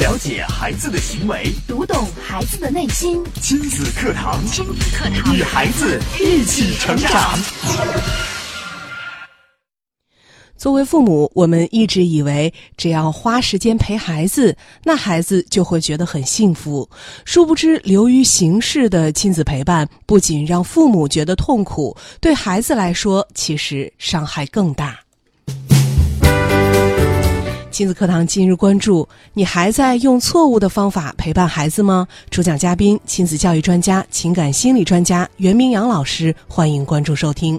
[0.00, 3.22] 了解孩子的行为，读懂孩子的内心。
[3.42, 7.38] 亲子课堂，亲子课堂，与孩子一起成长。
[10.56, 16.88] 作为父母，我们一直以为只要花时间陪孩子，那孩子就会觉得很幸福。
[17.26, 24.98] 殊不知，流于形式的亲子陪伴，不仅让父母觉得痛苦，对孩子来说，其实伤害更大。
[27.70, 32.06] 亲子课堂今日关注：你还在用错误的方法陪伴孩子吗？
[32.28, 36.34] 主讲嘉宾：亲子教育专家、情感心理专家袁明阳老师。
[36.48, 37.58] 欢迎关注收听。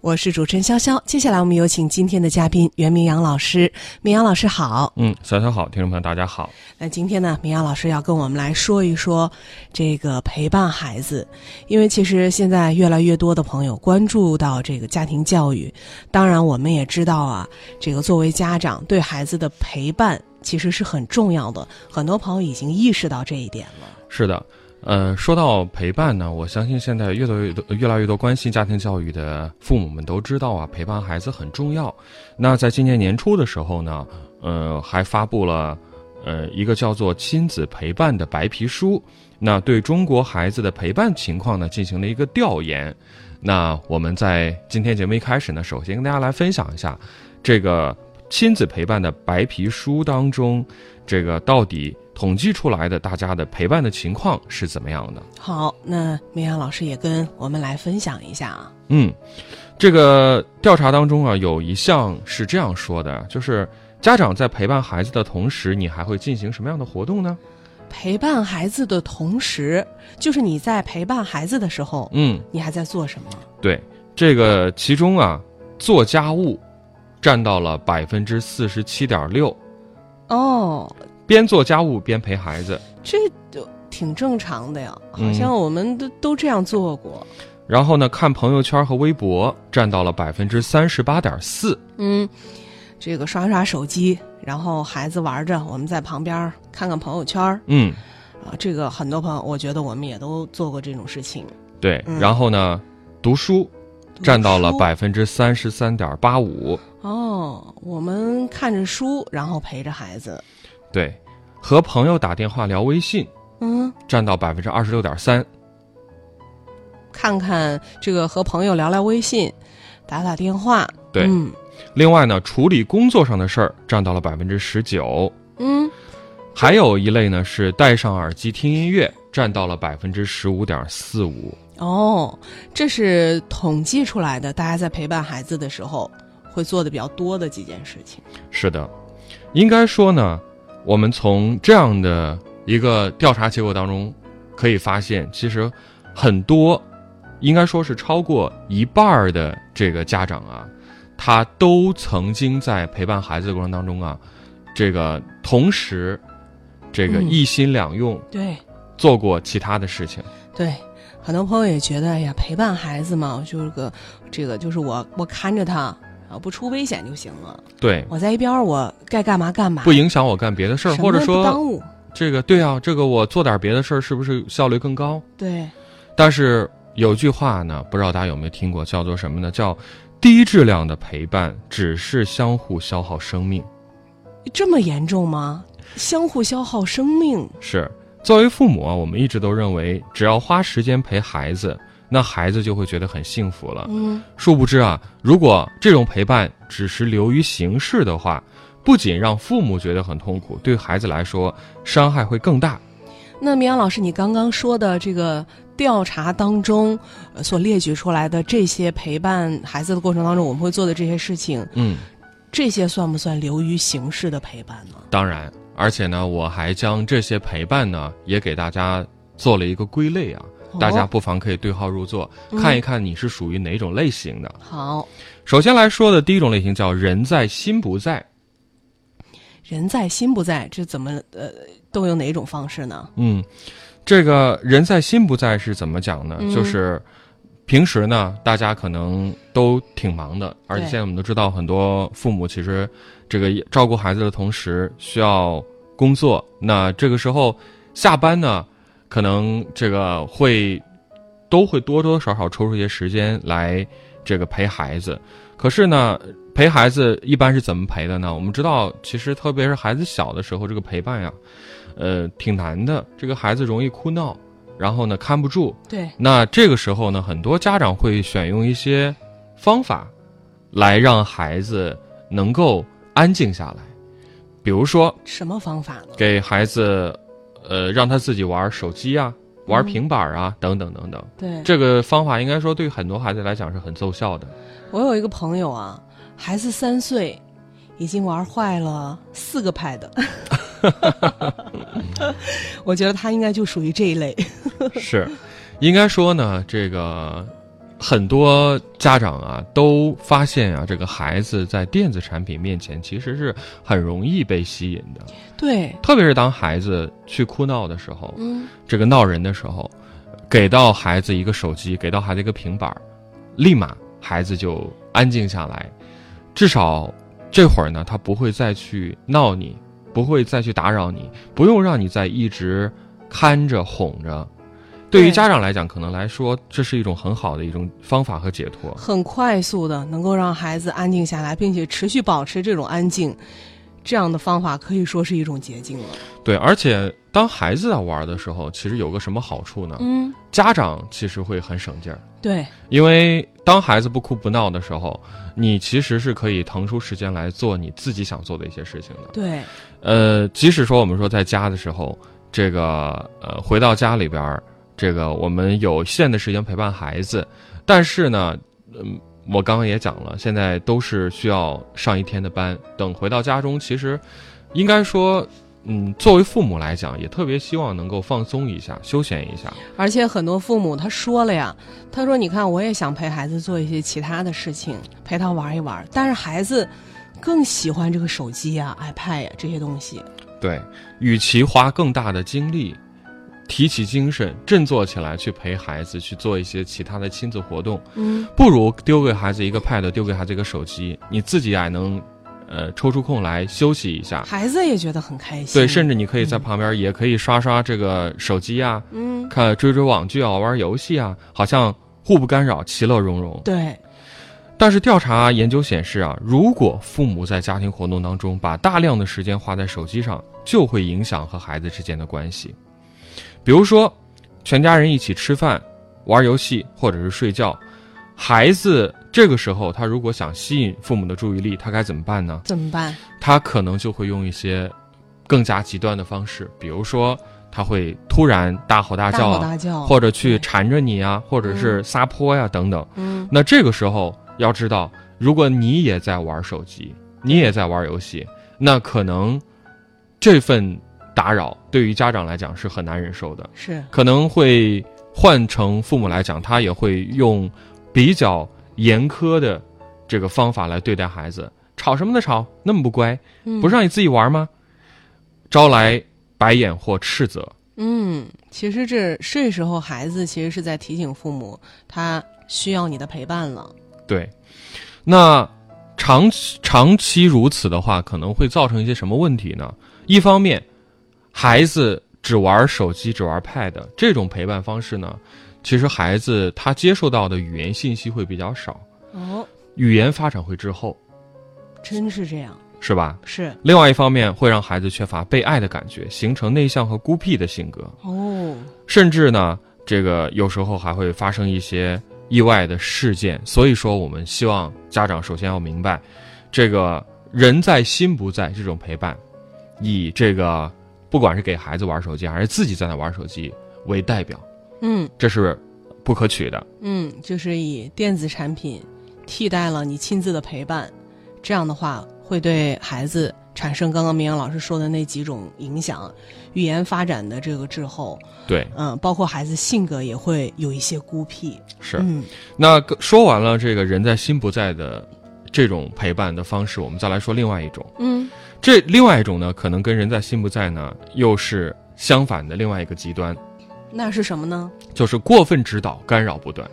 [0.00, 3.70] 我是主持人潇潇，接下来我们有请今天的嘉宾袁明阳老师。
[4.00, 6.50] 明阳老师好，嗯，潇潇好，听众朋友大家好。
[6.78, 9.30] 那今天呢，明阳老师要跟我们来说一说
[9.72, 11.26] 这个陪伴孩子，
[11.66, 15.72] 因为其实现在越来越多的朋友关注到这个家庭教育，
[16.12, 17.48] 当然我们也知道啊，
[17.80, 23.88] 这个作为家长对孩子的陪伴其实是很重要的，很多朋友已经意识到这一点了。
[24.08, 24.46] 是的。
[24.80, 31.94] 呃，说到陪伴呢，我相信现在越来越多、越来越多关心家庭教育的父母们都知道啊，陪伴孩子很重要。
[32.36, 34.06] 那在今年年初的时候呢，
[34.40, 35.76] 呃，还发布了
[36.24, 39.02] 呃一个叫做《亲子陪伴》的白皮书，
[39.38, 42.94] 那对中国孩子的陪伴情况呢进行了一个调研。
[43.40, 46.98] 那我们在今天节目一开始呢，首先跟大家来分享一下
[47.42, 47.94] 这个
[48.30, 50.64] 亲子陪伴的白皮书当中，
[51.04, 51.94] 这个到底。
[52.18, 55.22] 统计出来的大家的陪伴的情况是怎么样的？
[55.38, 58.72] 好，那明阳老师也跟我们来分享一下啊。
[58.88, 59.14] 嗯，
[59.78, 63.68] 这个调查当中啊，有一项是这样说的，就是
[64.00, 67.38] 家长在陪伴孩子的同时，你还会进行什么样的活动呢？
[67.88, 69.86] 陪伴孩子的同时，
[70.18, 73.30] 就是你在陪伴孩子的时候，嗯，你还在做什么？
[73.62, 73.80] 对，
[74.16, 75.40] 这个其中啊，
[75.78, 76.58] 做家务
[77.22, 79.56] 占到了百分之四十七点六。
[80.30, 80.92] 哦。
[81.28, 83.18] 边做家务边陪孩子，这
[83.50, 87.24] 就挺正常的呀，好像我们都都这样做过。
[87.66, 91.78] 然后呢，看朋友圈和微博占到了百分之三十八点四。
[91.98, 92.26] 嗯，
[92.98, 97.60] 这个刷刷手机，然后孩子玩着，我们在旁边看看朋友圈。
[97.66, 97.92] 嗯，
[98.42, 101.44] 啊，这个很多朋友，我觉得我们也都做过这种事情。
[101.78, 102.80] 对，然后呢，
[103.20, 103.70] 读书
[104.22, 106.80] 占到了百分之三十三点八五。
[107.02, 110.42] 哦，我们看着书，然后陪着孩子。
[110.92, 111.14] 对，
[111.60, 113.26] 和朋友打电话聊微信，
[113.60, 115.44] 嗯，占到百分之二十六点三。
[117.12, 119.52] 看看这个和朋友聊聊微信，
[120.06, 121.24] 打打电话，对。
[121.24, 121.50] 嗯，
[121.94, 125.30] 另外呢，处理工作上的事儿占到了百分之十九。
[125.58, 125.90] 嗯，
[126.54, 131.52] 还有一类呢是戴上耳机听音乐，占到了百分之十五点四五。
[131.78, 132.38] 哦，
[132.72, 136.08] 这是统计出来的，大家在陪伴孩子的时候
[136.52, 138.22] 会做的比较多的几件事情。
[138.50, 138.88] 是的，
[139.54, 140.40] 应该说呢。
[140.84, 144.12] 我们从这样的一个调查结果当中，
[144.56, 145.70] 可以发现，其实
[146.14, 146.82] 很多，
[147.40, 150.66] 应该说是超过一半儿的这个家长啊，
[151.16, 154.18] 他都曾经在陪伴孩子的过程当中啊，
[154.74, 156.18] 这个同时，
[156.90, 158.56] 这个一心两用，对，
[158.96, 160.22] 做过其他的事情。
[160.56, 160.74] 对，
[161.22, 163.92] 很多朋友也觉得，哎呀，陪伴孩子嘛，就是个
[164.30, 165.96] 这个，就是我我看着他。
[166.30, 167.58] 啊，不出危险就行了。
[167.80, 171.82] 对，我在一边，我该干嘛干嘛，不影响我干别的事儿，或者说耽误。
[172.14, 175.20] 这个对啊，这个我做点别的事儿，是不是效率更高？
[175.36, 175.68] 对。
[176.16, 179.50] 但是有句话呢，不知道大家有没有听过，叫做什么呢？
[179.50, 179.76] 叫
[180.20, 183.62] 低质量的陪伴只是相互消耗生命。
[184.52, 185.64] 这么严重吗？
[185.96, 187.48] 相互消耗生命？
[187.60, 187.90] 是。
[188.22, 191.78] 作为父母啊，我们一直都认为，只要花时间陪孩子。
[192.08, 193.86] 那孩子就会觉得很幸福了。
[193.90, 198.42] 嗯，殊不知啊，如果这种陪伴只是流于形式的话，
[198.84, 201.54] 不仅让父母觉得很痛苦，对孩子来说
[201.84, 202.80] 伤害会更大。
[203.40, 205.44] 那明阳老师，你刚刚说的这个
[205.76, 206.98] 调查当中
[207.42, 211.96] 所列举出来的这些陪伴孩子的过程当中，我们会做的这些事情，嗯，
[212.50, 214.96] 这些算不算流于形式的陪伴呢？
[215.10, 219.06] 当然，而且呢，我还将这些陪伴呢也给大家
[219.36, 220.42] 做了一个归类啊。
[220.78, 224.54] 大家不妨可以对号入座，看一看你是属于哪种类型的。
[224.58, 225.06] 好，
[225.44, 228.24] 首先来说的第一种类型叫“人在心不在”。
[229.64, 231.50] 人在心不在，这怎么呃
[231.92, 233.08] 都有哪种方式呢？
[233.16, 233.44] 嗯，
[234.04, 236.38] 这个人在心不在是怎么讲呢？
[236.54, 236.98] 就是
[237.66, 242.88] 平时呢，大家可能都挺忙的，而且现在我们都知道，很多父母其实
[243.28, 245.62] 这个照顾孩子的同时需要
[245.96, 247.54] 工作，那这个时候
[247.92, 248.64] 下班呢？
[249.08, 250.80] 可能这个会，
[251.48, 253.86] 都会多多少少抽出一些时间来，
[254.24, 255.20] 这个陪孩子。
[255.56, 256.18] 可是呢，
[256.54, 258.34] 陪孩子一般是怎么陪的呢？
[258.34, 261.32] 我们知道，其实特别是孩子小的时候，这个陪伴呀，
[261.96, 263.04] 呃，挺难的。
[263.16, 264.36] 这个孩子容易哭闹，
[264.78, 265.74] 然后呢看不住。
[265.88, 269.14] 对，那这个时候呢，很多家长会选用一些
[269.56, 270.06] 方法，
[270.70, 271.98] 来让孩子
[272.30, 272.84] 能够
[273.14, 273.82] 安静下来。
[274.62, 276.08] 比如说，什么方法呢？
[276.16, 277.18] 给孩子，
[277.68, 279.32] 呃，让他自己玩手机啊，
[279.66, 281.22] 玩平板啊，等等等等。
[281.36, 284.46] 对，这个方法应该说对很多孩子来讲是很奏效的。
[284.90, 286.02] 我有一个朋友啊，
[286.36, 287.40] 孩子三岁，
[287.98, 290.00] 已经玩坏了四个 Pad。
[292.84, 294.34] 我觉得他应该就属于这一类。
[294.94, 295.28] 是，
[295.80, 297.46] 应该说呢，这个
[297.98, 305.20] 很多家长啊都发现啊，这个孩子在电子产品面前其实是很容易被吸引的。
[305.56, 309.90] 对，特别是当孩子去哭闹的时候，嗯，这个闹人的时候，
[310.48, 313.02] 给到孩子一个手机，给到孩子一个平板儿，
[313.56, 315.90] 立马孩子就安静下来，
[316.54, 317.12] 至少
[317.50, 319.76] 这会儿呢，他不会再去闹你，
[320.14, 322.90] 不会再去打扰你，不用让你再一直
[323.28, 324.46] 看着哄着。
[325.10, 328.92] 对于家长来讲，可能来说这是一种很好的一种方法和解脱。
[328.94, 333.34] 很快速的能够让孩子安静下来，并且持续保持这种安静，
[334.04, 336.04] 这样的方法可以说是一种捷径了。
[336.44, 339.96] 对，而且当孩子在玩的时候，其实有个什么好处呢？
[340.00, 342.20] 嗯，家长其实会很省劲儿。
[342.40, 345.18] 对，因为当孩子不哭不闹的时候，
[345.54, 349.30] 你其实是可以腾出时间来做你自己想做的一些事情的。
[349.32, 349.60] 对，
[350.02, 352.16] 呃，即使说我们说在家的时候，
[352.52, 354.62] 这个呃回到家里边儿，
[354.98, 357.46] 这个我们有限的时间陪伴孩子，
[357.86, 358.54] 但是呢，
[358.92, 359.18] 嗯，
[359.50, 364.20] 我刚刚也讲了，现在都是需要上一天的班，等回到家中，其实
[364.74, 365.48] 应该说。
[365.90, 369.72] 嗯，作为父母来讲，也特别希望能够放松一下、休闲一下。
[369.96, 371.74] 而且很多父母他说了呀，
[372.12, 376.86] 他说：“你看，我也想陪孩子做一些其他的事情，陪他玩一玩，但是孩子
[377.40, 380.20] 更喜欢这个手机呀、iPad 呀这些东西。
[380.60, 380.78] 对，
[381.20, 382.94] 与其花更大的精力，
[383.68, 392.20] 提起精神，振作起来去陪孩子去做一些其他的亲子活动，嗯，不如丢给孩子一个 pad，丢给孩子一个手机，你自己也能，
[392.66, 394.42] 呃，抽出空来休息一下。
[394.44, 395.74] 孩子也觉得很开心。
[395.74, 401.94] 对，甚至你可以在旁边，也可以刷刷这个手机啊，嗯，看追追网剧啊，玩游戏啊，好像
[402.24, 403.60] 互不干扰，其乐融融。
[403.64, 403.94] 对，
[404.78, 412.74] 但是调查研究显示啊，如果父母在家庭活动当中把大量的时间花在手机上，就会影响和孩子之间的关系。
[413.64, 414.12] 比如说，
[414.64, 415.80] 全家人一起吃饭、
[416.24, 417.78] 玩游戏或者是睡觉，
[418.34, 422.60] 孩子这个时候他如果想吸引父母的注意力，他该怎么办呢？
[422.64, 423.14] 怎么办？
[423.40, 424.90] 他可能就会用一些
[425.46, 427.38] 更加极端的方式，比如说
[427.70, 433.06] 他会突然大吼大大叫啊，吼大叫，或者去缠着你啊，或者是撒泼呀、等等。
[433.16, 438.46] 嗯，那这个时候要知道，如果你也在玩手机，你也在玩游戏，
[438.78, 439.60] 那可能
[440.40, 440.98] 这份
[441.38, 447.70] 打扰对于家长来讲是很难忍受的，是可能会换成父母来讲，他也会用
[448.12, 449.80] 比较严苛的
[450.26, 451.70] 这个方法来对待孩子。
[451.96, 452.40] 吵什么的？
[452.40, 454.68] 吵，那么不乖，嗯不是让你自己玩吗？
[455.70, 456.20] 招来
[456.56, 457.70] 白眼或斥责。
[457.94, 463.88] 嗯，其实这这时候孩子其实是在提醒父母，他需要你的陪伴了。
[464.26, 464.50] 对，
[465.22, 465.68] 那
[466.16, 469.94] 长期长期如此的话，可能会造成一些什么问题呢？
[470.26, 470.82] 一方面，
[471.60, 475.36] 孩子只玩手机、只玩 Pad 这种陪伴方式呢，
[475.82, 479.00] 其实孩子他接受到的语言信息会比较少，
[479.32, 481.18] 哦，语言发展会滞后，
[482.00, 483.36] 真是这样，是吧？
[483.44, 483.76] 是。
[483.82, 488.76] 另外一方面，会让孩子缺乏被爱的感觉，形成内向和孤僻的性格，哦，
[489.08, 493.60] 甚至呢，这个有时候还会发生一些意外的事件。
[493.64, 496.20] 所以说，我们希望家长首先要明白，
[496.70, 499.36] 这个人在心不在这种陪伴，
[500.00, 500.88] 以这个
[501.30, 503.72] 不管是给孩子玩手机还是自己在那玩手机
[504.06, 504.58] 为代表，
[505.02, 505.78] 嗯这是
[506.24, 506.86] 不可取的。
[507.00, 509.02] 嗯，就是以电子产品
[509.46, 511.10] 替代了你亲自的陪伴，
[511.62, 516.32] 这样的话会对孩子产生刚刚明阳老师说的那几种影响，
[516.72, 522.16] 语言发展的这个滞后，对，嗯，包括孩子性格也会有一些孤僻，是。
[522.18, 522.42] 嗯
[522.76, 525.26] 那说完了这个人在心不在的
[525.70, 528.04] 这种陪伴的方式，我们再来说另外一种。
[528.18, 528.48] 嗯
[528.80, 533.56] 这另外一种呢，可能跟人在心不在呢，又是相反的另外一个极端，
[534.12, 534.90] 那是什么呢？
[535.12, 536.88] 就是过分指导、干扰不断。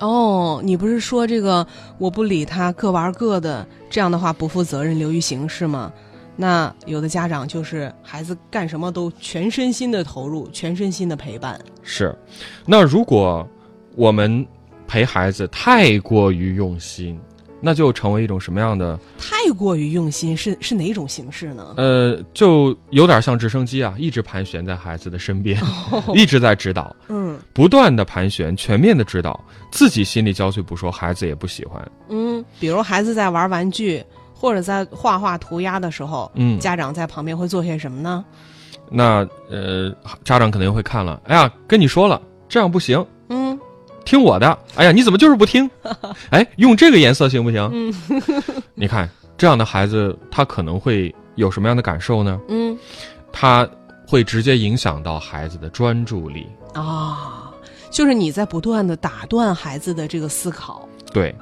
[0.00, 1.66] 哦，你不是说这个
[1.98, 5.92] 我不理他，各玩各的，这样的话不负责任，流于形式吗？
[6.34, 11.60] 那有的家长就是孩子干什么都全身心的投入，全身心的陪伴。
[11.82, 12.16] 是，
[12.64, 13.46] 那如果
[13.96, 14.46] 我们
[14.86, 17.20] 陪孩子太过于用心，
[17.60, 18.98] 那就成为一种什么样的？
[19.18, 21.74] 太过于用心是是哪种形式呢？
[21.76, 25.60] 呃，就有点像直升机啊，一直盘旋在孩子的身边，
[26.14, 29.38] 一直在指导，嗯不断的盘旋，全面的指导，
[29.70, 31.90] 自己心力交瘁不说，孩子也不喜欢。
[32.08, 38.24] 嗯，比如孩子在玩玩具或者在画画涂鸦的时候，嗯家长在旁边会做些什么呢？
[38.90, 39.92] 那呃，
[40.24, 43.06] 家长肯定会看了，哎呀，跟你说了，这样不行，嗯
[44.08, 44.58] 听我的。
[44.74, 45.70] 哎呀，你怎么就是不听？
[46.30, 47.70] 哎，用这个颜色行不行？
[47.74, 47.94] 嗯
[48.74, 52.40] 你看这样的孩子，他可能会有什么样的感受呢？
[52.48, 52.76] 嗯
[53.30, 53.68] 他
[54.06, 56.46] 会直接影响到孩子的专注力。
[56.72, 57.50] 啊，
[57.90, 60.88] 就是你在不断的打断孩子的这个思考。
[61.12, 61.34] 对，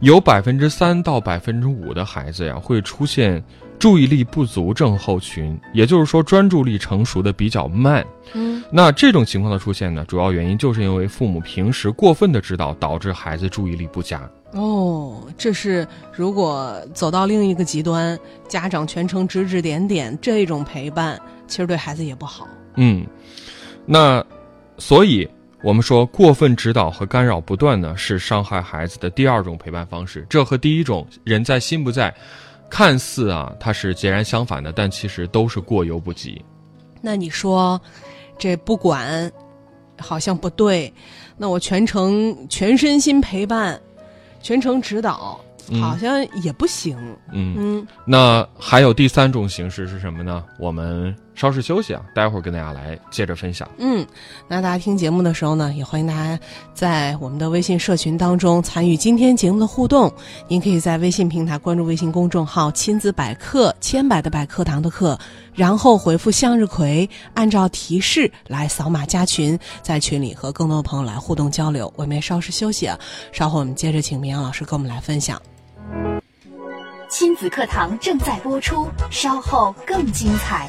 [0.00, 3.42] 有百分之三到百分之五的孩子呀，会出现
[3.78, 8.04] 注意力不足症候群，也就是说专注力成熟的比较慢。
[8.34, 14.30] 嗯那这种情况的出现呢，主要原因就是因为父母平时过分的指导，导致孩子注意力不佳。
[14.52, 22.48] 哦，这是如果走到另一个极端，家长全程指指点点，这种陪伴其实对孩子也不好。
[22.76, 23.06] 嗯，
[23.86, 24.24] 那
[24.78, 25.28] 所以
[25.62, 30.26] 我们说过分指导和干扰不断呢，是伤害孩子的第二种陪伴方式。
[30.28, 32.12] 这和第一种人在心不在，
[32.68, 36.40] 看似啊它是截然相反的，但其实都是过犹不及。
[37.00, 37.80] 那你说，
[38.40, 39.30] 这不管
[39.98, 40.92] 好像不对，
[41.36, 43.78] 那我全程全身心陪伴，
[44.42, 46.96] 全程指导，嗯好像也不行。
[47.30, 50.42] 嗯，嗯，那还有第三种形式是什么呢？
[50.58, 53.66] 我们稍事休息啊，待会儿跟大家来接着分享。
[53.78, 54.06] 嗯，
[54.46, 56.38] 那大家听节目的时候呢，也欢迎大家
[56.74, 60.12] 在我们的微信社群当中参与今天节目的互动。
[60.48, 65.18] 您可以在微信平台关注微信公众号“亲子百科”，千百的百课堂的课，
[65.54, 71.90] 然后回复向日葵，按照提示来扫码加群，在群里和更多的朋友来互动交流。
[71.96, 72.98] 我们也稍事休息啊，
[73.32, 75.40] 稍后我们接着请明阳老师跟我们来分享。
[77.08, 80.68] 亲子课堂正在播出，稍后更精彩。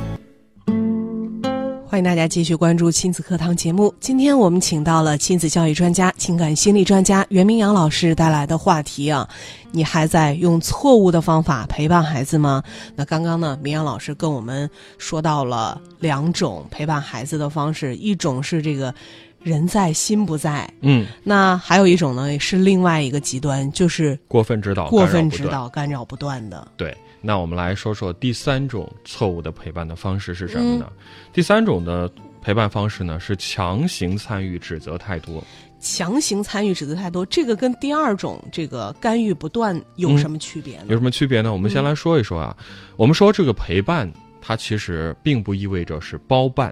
[1.91, 3.93] 欢迎大家继续关注亲子课堂节目。
[3.99, 9.27] 今天我们请到了亲子教育专家、情感心理专家袁明阳老师带来的话题啊，
[9.73, 12.63] 你还在用错误的方法陪伴孩子吗？
[12.95, 18.95] 那刚刚呢，明阳老师跟我们说到了两种陪伴孩子的方式，一种是这个
[19.43, 25.29] 人在心不在，嗯，那还有一种呢是另外一个极端，就是过分指导，过分。
[25.29, 26.67] 指导、干扰不断的。
[26.75, 30.91] 对，那我们来说说第三种错误的陪伴的方式是什么呢？
[31.31, 35.41] 第三种的陪伴方式呢是强行参与、指责太多。
[35.79, 40.85] 强行参与指责太多，这个跟第二种这个干预不断有什么区别呢？
[40.89, 41.51] 有什么区别呢？
[41.51, 42.55] 我们先来说一说啊。
[42.97, 46.71] 我们说这个陪伴，它其实并不意味着是包办，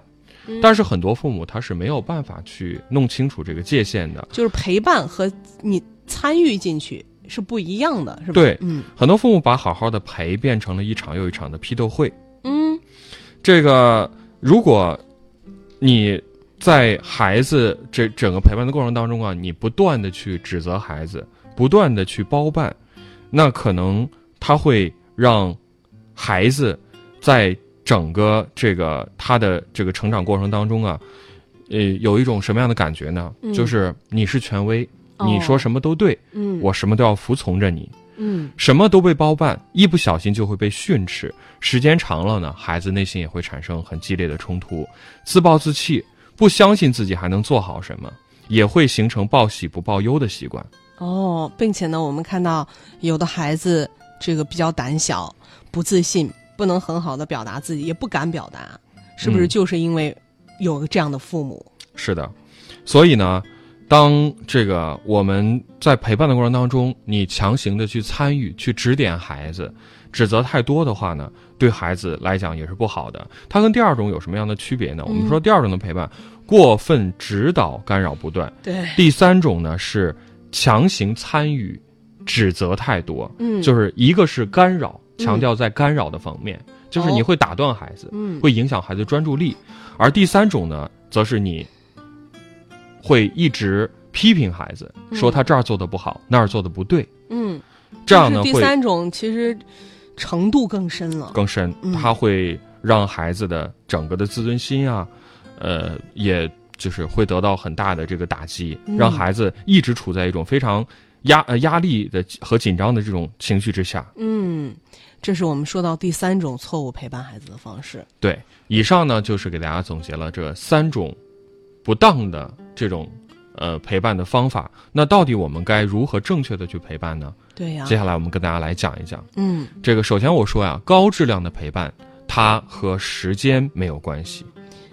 [0.61, 4.27] 但是很多父母他是没有办法去弄清楚这个界限的。
[4.31, 8.33] 就是陪伴和你参与进去是不一样的，是吧？
[8.33, 12.11] 对嗯很多父母把好好的陪变成了一场又一场的批斗会。
[12.43, 12.79] 嗯
[13.43, 14.99] 这个，如果
[15.79, 16.21] 你
[16.59, 21.25] 在孩子这整个陪伴的过程当中啊，你不断的去指责孩子，
[21.55, 22.75] 不断的去包办，
[23.29, 24.07] 那可能
[24.41, 25.55] 他会让
[26.13, 26.77] 孩子
[27.21, 27.55] 在
[27.89, 30.99] 整个这个他的这个成长过程当中啊，
[31.71, 33.33] 呃，有一种什么样的感觉呢？
[33.41, 37.89] 嗯就是你是权威，哦你说什么都对，嗯，我什么都要服从着你。
[38.17, 41.33] 嗯什么都被包办，一不小心就会被训斥。
[41.61, 44.87] 时间长了呢，孩子内心也会产生很激烈的冲突，
[45.25, 46.05] 自暴自弃，
[46.35, 48.13] 不相信自己还能做好什么，
[48.49, 50.63] 也会形成报喜不报忧的习惯。
[50.99, 52.67] 哦，并且呢，我们看到
[52.99, 55.35] 有的孩子这个比较胆小、
[55.71, 56.29] 不自信，
[56.59, 58.77] 不能很好的表达自己，也不敢表达，
[59.17, 60.13] 是不是嗯就是因为
[60.59, 61.65] 有这样的父母？
[61.95, 62.29] 是的，
[62.83, 63.41] 所以呢，
[63.87, 69.73] 当这个我们在陪伴的过程当中，你强行的去参与、去指点孩子，
[70.11, 73.25] 指责太多的话呢，对孩子来讲也是不好的。
[73.47, 75.05] 它跟第二种有什么样的区别呢？
[75.07, 76.11] 我们说第二种的陪伴，
[76.45, 78.51] 过分指导、干扰不断。
[78.61, 80.13] 对，第三种呢是
[80.51, 81.81] 强行参与，
[82.25, 86.57] 指责太多，嗯就是一个是干扰，强调在干扰的方面；
[86.89, 88.39] 就是你会打断孩子，嗯。
[88.41, 89.53] 会影响孩子专注力；
[89.97, 91.67] 而第三种呢，则是你
[93.03, 97.61] 会一直批评孩子，说他这儿做的不好，那儿做的不对，嗯，
[98.05, 99.57] 这样呢就是第会三种其实
[100.17, 101.31] 程度更深了。
[101.33, 105.07] 更深嗯，他会让孩子的整个的自尊心啊，
[105.59, 108.97] 呃，也就是会得到很大的这个打击，嗯。
[108.97, 110.85] 让孩子一直处在一种非常
[111.23, 114.05] 压呃压力的和紧张的这种情绪之下。
[114.17, 114.73] 嗯，
[115.21, 118.05] 这是我们说到第三种错误陪伴孩子的方式。
[118.19, 121.15] 对，以上呢就是给大家总结了这三种
[121.83, 123.09] 不当的这种
[123.55, 124.69] 呃陪伴的方法。
[124.91, 127.33] 那到底我们该如何正确的去陪伴呢？
[127.55, 129.23] 对呀、接下来我们跟大家来讲一讲。
[129.35, 131.93] 嗯，这个首先我说呀，高质量的陪伴
[132.27, 134.45] 它和时间没有关系。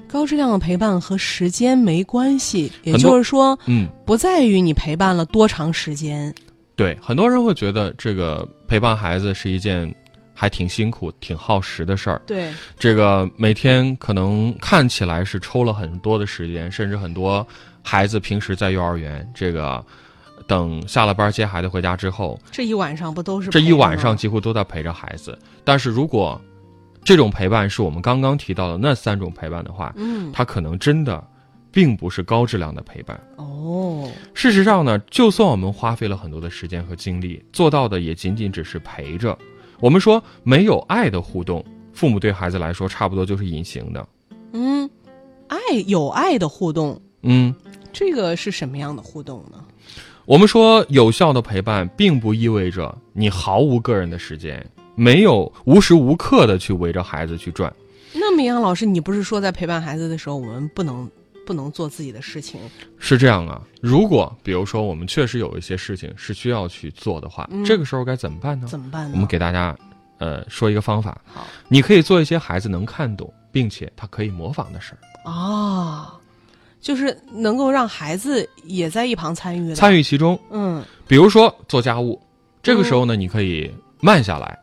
[0.09, 6.33] 高质量的陪伴和时间没关系，也就是说，嗯，不在于你陪伴了多长时间。
[6.77, 9.93] 对，很多人会觉得这个陪伴孩子是一件
[10.39, 12.21] 还挺辛苦、挺耗时的事儿。
[12.27, 17.45] 对，这个每天可能看起来是抽了很多的时间，甚至很多
[17.83, 19.83] 孩子平时在幼儿园，这个
[20.47, 25.37] 等下了班接孩子回家之后，这一晚上不都是这一晚上几乎都在陪着孩子。
[25.65, 26.39] 但是如果
[27.03, 31.27] 这种陪伴是我们刚刚提到的那三种陪伴的话，嗯它可能真的
[31.73, 33.19] 并不是高质量的陪伴。
[33.37, 39.37] 哦，事实上呢，就算我们花费了很多的时间和精力，做到的也仅仅只是陪着。
[39.81, 44.07] 我们说没有爱的互动，父母对孩子来说差不多就是隐形的。
[44.53, 44.89] 嗯，
[45.49, 47.55] 爱有爱的互动，嗯，
[47.93, 49.63] 这个是什么样的互动呢？
[50.25, 54.65] 我们说有效的陪伴，并不意味着你毫无个人的时间，
[54.95, 57.73] 没有无时无刻的去围着孩子去转。
[58.13, 61.09] 那明阳老师，你不是说在陪伴孩子的时候，我们不能
[61.47, 62.61] 不能做自己的事情？
[62.99, 68.67] 是这样啊，如果比如说我们确实有一些事情是需要去做的话，嗯这个时候该怎么办呢？
[68.67, 69.13] 怎么办呢？
[69.15, 69.75] 我们给大家，
[70.19, 74.93] 呃，说一个方法，好你可以做一些孩子能看懂，并且他可以模仿的事
[75.25, 76.13] 儿，啊，
[76.81, 79.75] 就是能够让孩子也在一旁参与。
[79.75, 80.39] 参与其中。
[80.51, 82.21] 嗯，比如说做家务，
[82.63, 84.59] 这个时候呢，你可以慢下来，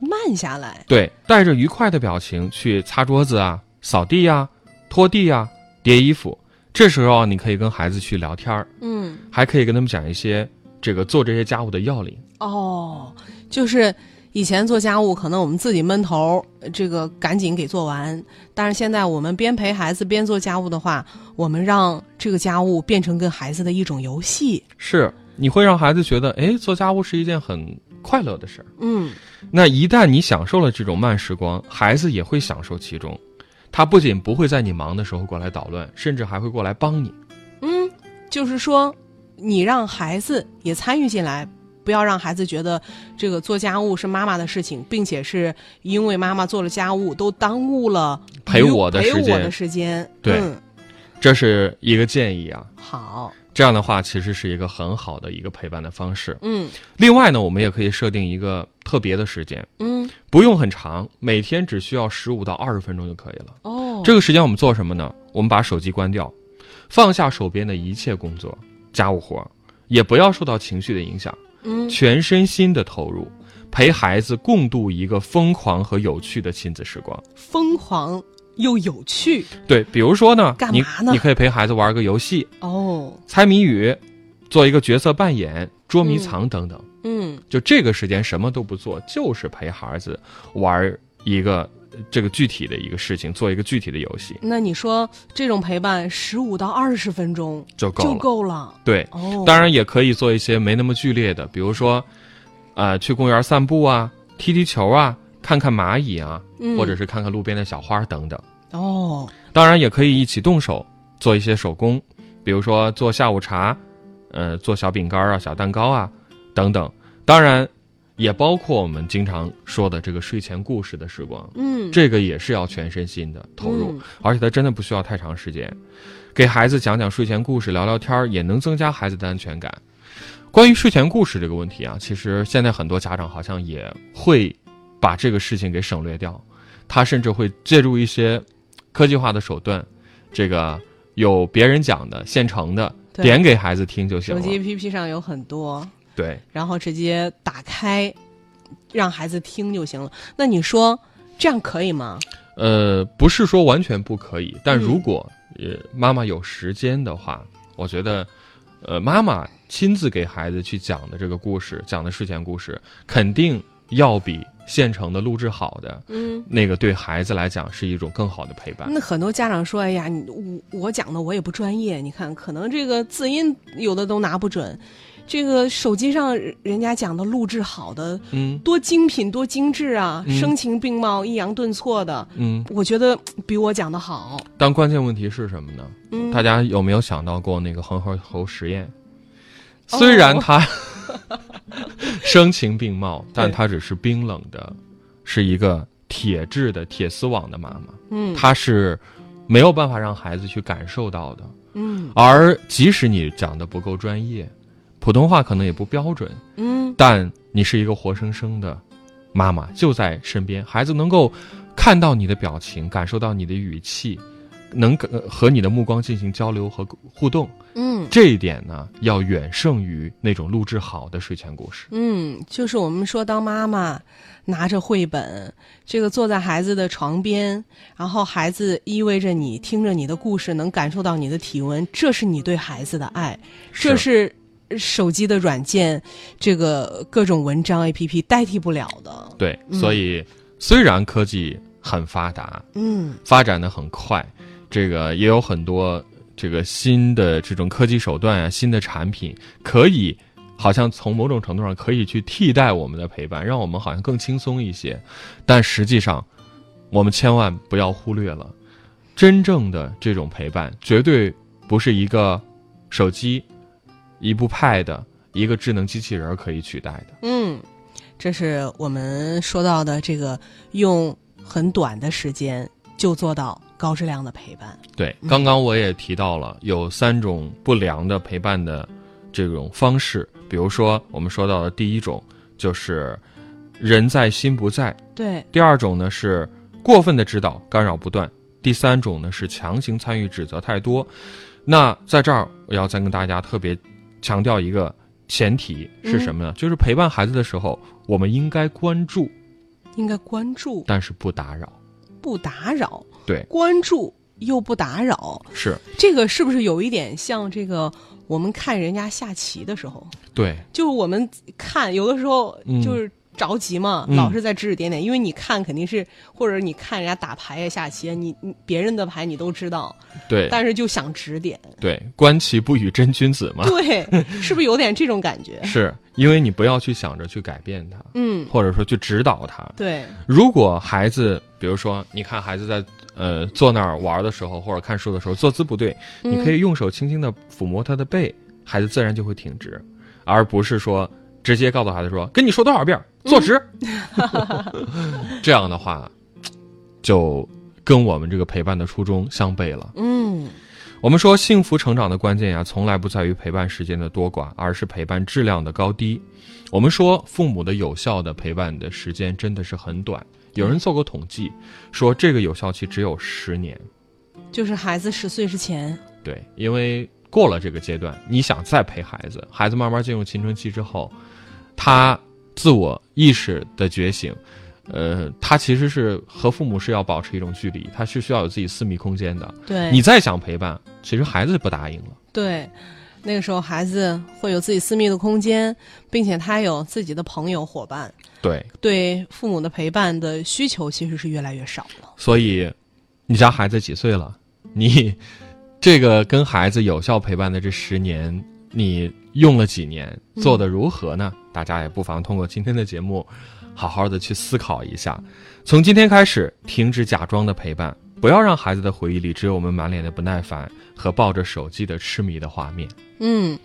[0.00, 0.84] 慢下来。
[0.88, 4.48] 对，带着愉快的表情去擦桌子啊、扫地呀、
[4.88, 5.48] 拖地呀、
[5.88, 6.36] 叠衣服。
[6.74, 10.48] 这时候啊你可以跟孩子去聊天儿，嗯，还可以跟他们讲一些
[10.82, 12.16] 这个做这些家务的要领。
[12.40, 13.12] 哦，
[13.48, 13.92] 就是
[14.32, 18.22] 以前做家务，可能我们自己闷头，呃这个赶紧给做完。
[18.54, 21.04] 但是现在我们边陪孩子边做家务的话，
[21.36, 24.62] 我们让这个家务变成跟孩子的一种游戏。
[24.76, 28.66] 是，你会让孩子觉得，哎，做家务是一件很快乐的事儿。
[28.78, 29.10] 嗯，
[29.50, 33.18] 那一旦你享受了这种慢时光，孩子也会享受其中。
[33.78, 37.14] 他不仅不会在你忙的时候过来捣乱，甚至还会过来帮你。
[37.60, 37.88] 嗯，
[38.28, 38.92] 就是说，
[39.36, 41.48] 你让孩子也参与进来，
[41.84, 42.82] 不要让孩子觉得
[43.16, 50.10] 这个做家务是妈妈的事情，并且是因为妈妈做了家务，都耽误了陪我的时间陪我的时间。
[50.20, 50.56] 对嗯，
[51.20, 52.66] 这是一个建议啊。
[52.74, 56.38] 好，这样的话，其实是一个很好的一个陪伴的方式。
[56.42, 63.46] 嗯另外呢，我们也可以设定一个特别的时间，嗯，不用很长，每天只需要十五到二十分钟就可以了。
[63.62, 65.12] 哦，这个时间我们做什么呢？
[65.32, 66.32] 我们把手机关掉，
[66.88, 68.56] 放下手边的一切工作、
[68.92, 69.50] 家务活儿，
[69.88, 73.26] 也不要受到情绪的影响，嗯全身心的投入，
[73.72, 77.20] 陪孩子共度一个疯狂和有趣的亲子时光。
[77.34, 78.22] 疯狂
[78.58, 79.44] 又有趣。
[79.66, 81.12] 对，比如说呢，你干嘛呢？
[81.12, 83.92] 你可以陪孩子玩个游戏，哦，猜谜语，
[84.50, 86.78] 做一个角色扮演、捉迷藏等等。
[87.04, 87.38] 嗯。
[87.48, 90.18] 就这个时间什么都不做，就是陪孩子
[90.52, 91.68] 玩一个
[92.10, 94.36] 这个具体的一个事情，做一个具体的游戏。
[94.42, 98.18] 那你说这种陪伴十五到二十分钟就就够了。
[98.18, 98.74] 够了。
[98.84, 102.04] 对，哦，当然也可以做一些没那么剧烈的，比如说，
[102.74, 105.16] 呃，去公园散步啊，踢踢球啊，
[105.48, 108.38] 看看蚂蚁啊，嗯或者是看看路边的小花等等。
[108.72, 110.84] 哦，当然也可以一起动手
[111.18, 111.98] 做一些手工，
[112.44, 113.74] 比如说做下午茶，
[114.32, 116.10] 呃，做小饼干啊、小蛋糕啊
[116.54, 116.92] 等等。
[117.24, 117.66] 当然，
[118.16, 125.74] 也包括我们经常说的这个睡前故事的时光，嗯，这个也是要全身心的投入，嗯而且它真的不需要太长时间。
[126.34, 129.72] 给孩子讲讲睡前故事，聊聊天儿，也能增加孩子的安全感。
[130.50, 134.54] 关于睡前故事这个问题啊，其实现在很多家长好像也会
[135.00, 136.42] 把这个事情给省略掉，
[136.86, 138.42] 他甚至会借助一些
[138.92, 139.84] 科技化的手段，
[140.32, 140.80] 这个
[141.14, 144.58] 有别人讲的现成的，对点给孩子听就行手机。
[144.58, 148.12] APP 上有很多，对，然后直接打开，
[148.92, 150.10] 让孩子听就行了。
[150.36, 150.98] 那你说
[151.38, 152.18] 这样可以吗？
[152.56, 157.44] 呃，不是说完全不可以，但嗯如果呃妈妈有时间的话，
[157.76, 158.26] 我觉得，
[158.82, 168.88] 呃，妈妈亲自给孩子去讲的这个故事，讲的睡前故事，肯定要比现成的录制好的，嗯，那个对孩子来讲是一种更好的陪伴。
[168.92, 170.24] 那很多家长说：“哎呀，你
[170.72, 174.78] 我我讲的我也不专业，你看可能这个字音有的都拿不准，
[175.26, 184.38] 这个手机上人家讲的录制好的，嗯多精品多精致啊，嗯声情并茂、抑扬顿挫的，嗯，我觉得比我讲的好。
[184.58, 185.86] 但关键问题是什么呢？
[186.12, 188.84] 嗯，大家有没有想到过那个恒河猴实验？
[189.90, 190.62] 哦虽然它
[192.22, 194.74] 声情并茂，但她只是冰冷的，
[195.24, 198.34] 是一个铁质的铁丝网的妈妈，嗯。
[198.34, 198.98] 她是
[199.46, 201.44] 没有办法让孩子去感受到的。
[201.74, 202.10] 嗯。
[202.14, 204.48] 而即使你讲的不够专业，
[204.98, 206.94] 普通话可能也不标准，嗯。
[206.96, 208.78] 但你是一个活生生的
[209.32, 211.32] 妈妈，就在身边，孩子能够
[211.76, 214.18] 看到你的表情，感受到你的语气，
[214.72, 217.48] 能呃和你的目光进行交流和互动。
[217.74, 221.86] 嗯这一点呢，要远胜于那种录制好的睡前故事。
[221.90, 224.00] 嗯，就是我们说当妈妈
[224.44, 225.52] 拿着绘本，
[225.84, 227.62] 这个坐在孩子的床边，
[227.96, 233.38] 然后孩子依偎着你，听着你的故事，能感受到你的体温，这是你对孩子的爱，
[233.72, 234.34] 这是
[234.76, 236.02] 手机的软件，
[236.40, 239.28] 这个各种文章 APP 代替不了的。
[239.36, 240.24] 对，嗯所以
[240.58, 244.26] 虽然科技很发达，嗯发展的很快，
[244.70, 246.04] 这个也有很多
[246.36, 250.16] 这个新的这种科技手段啊，新的产品可以，
[250.56, 255.00] 好像从某种程度上可以去替代我们的陪伴，让我们好像更轻松一些。
[255.46, 256.24] 但实际上，
[256.90, 258.48] 我们千万不要忽略了，
[259.16, 261.32] 真正的这种陪伴绝对
[261.66, 262.40] 不是一个
[262.90, 263.42] 手机、
[264.20, 265.02] 一部 Pad、
[265.32, 267.06] 一个智能机器人可以取代的。
[267.22, 267.60] 嗯，
[268.18, 270.38] 这是我们说到的这个
[270.72, 272.68] 用很短的时间
[272.98, 274.78] 就做到高质量的陪伴。
[274.94, 278.86] 对，嗯刚刚我也提到了有三种不良的陪伴的
[279.32, 282.22] 这种方式，比如说我们说到的第一种
[282.58, 283.18] 就是
[283.78, 286.46] 人在心不在，对，第二种呢是
[286.82, 288.30] 过分的指导干扰不断，
[288.60, 291.06] 第三种呢是强行参与指责太多。
[291.64, 293.78] 那在这儿我要再跟大家特别
[294.20, 294.92] 强调一个
[295.28, 296.52] 前提是什么呢？
[296.56, 299.30] 就是陪伴孩子的时候，我们应该关注，
[299.94, 301.70] 应该关注，但是不打扰。
[302.20, 303.04] 不打扰。
[303.26, 303.44] 对。
[303.48, 305.76] 关注又不打扰，是。
[305.96, 307.92] 这个是不是有一点像这个
[308.26, 312.82] 我们看人家下棋的时候，对，就是我们看有的时候嗯。
[312.82, 314.16] 就是着急嘛，嗯。
[314.16, 316.04] 老是在指指点点，因为你看肯定是，
[316.34, 319.94] 或者你看人家打牌呀、下棋啊，你你别人的牌你都知道，
[320.28, 323.64] 对，但是就想指点，对，观棋不语真君子嘛。
[323.68, 324.04] 对，
[324.42, 325.62] 是不是有点这种感觉？
[325.62, 329.64] 是因为你不要去想着去改变他，嗯，或者说去指导他。
[329.76, 339.80] 对，如果孩子，比如说，你看孩子在呃坐那儿玩的时候，或者看书的时候坐姿不对，嗯你可以用手轻轻的抚摸他的背，孩子自然就会挺直，
[340.24, 341.08] 而不是说
[341.44, 343.62] 直接告诉孩子说跟你说多少遍坐直。
[345.40, 346.10] 这样的话，
[347.00, 347.48] 就
[347.84, 349.92] 跟我们这个陪伴的初衷相悖了。
[349.94, 350.48] 嗯
[351.00, 356.20] 我们说，幸福成长的关键呀，从来不在于陪伴时间的多寡，而是陪伴质量的高低。
[356.72, 360.24] 我们说，父母的有效的陪伴的时间真的是很短。
[360.54, 361.52] 有人做过统计，
[361.92, 363.80] 说这个有效期只有十年。
[364.50, 371.12] 就是孩子十岁之前，对，因为过了这个阶段，你想再陪孩子，孩子慢慢进入青春期之后，
[371.76, 372.18] 他
[372.56, 374.34] 自我意识的觉醒，
[374.90, 379.54] 呃，他其实是和父母是要保持一种距离，他是需要有自己私密空间的。
[379.66, 382.08] 对，你再想陪伴，其实孩子不答应了。
[382.32, 382.68] 对，
[383.22, 385.74] 那个时候孩子会有自己私密的空间，
[386.10, 392.08] 并且他有自己的朋友伙伴，对，对父母的陪伴的需求其实是越来越少了。
[392.16, 392.70] 所以，
[393.26, 394.36] 你家孩子几岁了？
[394.72, 395.14] 你
[395.80, 400.18] 这个跟孩子有效陪伴的这十年，你用了几年？
[400.36, 401.32] 做的如何呢？
[401.52, 403.26] 大家也不妨通过今天的节目，
[403.78, 405.16] 好好的去思考一下。
[405.64, 412.88] 从今天开始，停止假装的陪伴，不要让孩子的回忆里只有我们满脸的不耐烦和抱着手机的痴迷的画面。
[413.20, 413.56] 嗯，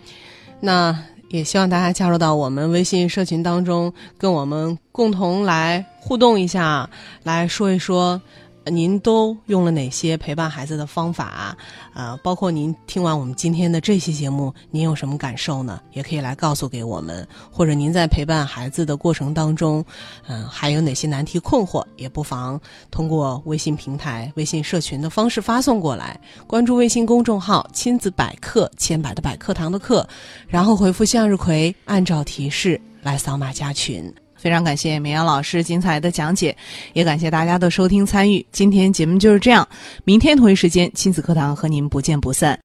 [0.60, 0.96] 那
[1.30, 6.88] 也希望大家加入到我们微信社群当中，跟我们共同来互动一下，
[7.24, 8.22] 来说一说。
[8.66, 11.56] 您都用了哪些陪伴孩子的方法啊？
[11.94, 15.80] 呃，包括您听完我们今天的这期节目，您有什么感受呢？
[15.92, 19.84] 也可以来告诉给我们，或者您在陪伴孩子的过程当中，
[20.26, 26.18] 嗯、还有哪些难题困惑，也不妨通过微信平台、微信社群的方式发送过来。
[26.46, 30.08] 关注微信公众号“亲子百科”，千百的百课堂的课，
[30.48, 34.12] 然后回复向日葵，按照提示来扫码加群。
[34.44, 36.54] 非常感谢绵阳老师精彩的讲解，
[36.92, 38.44] 也感谢大家的收听参与。
[38.52, 39.66] 今天节目就是这样，
[40.04, 42.60] 明天同一时间亲子课堂和您不见不散。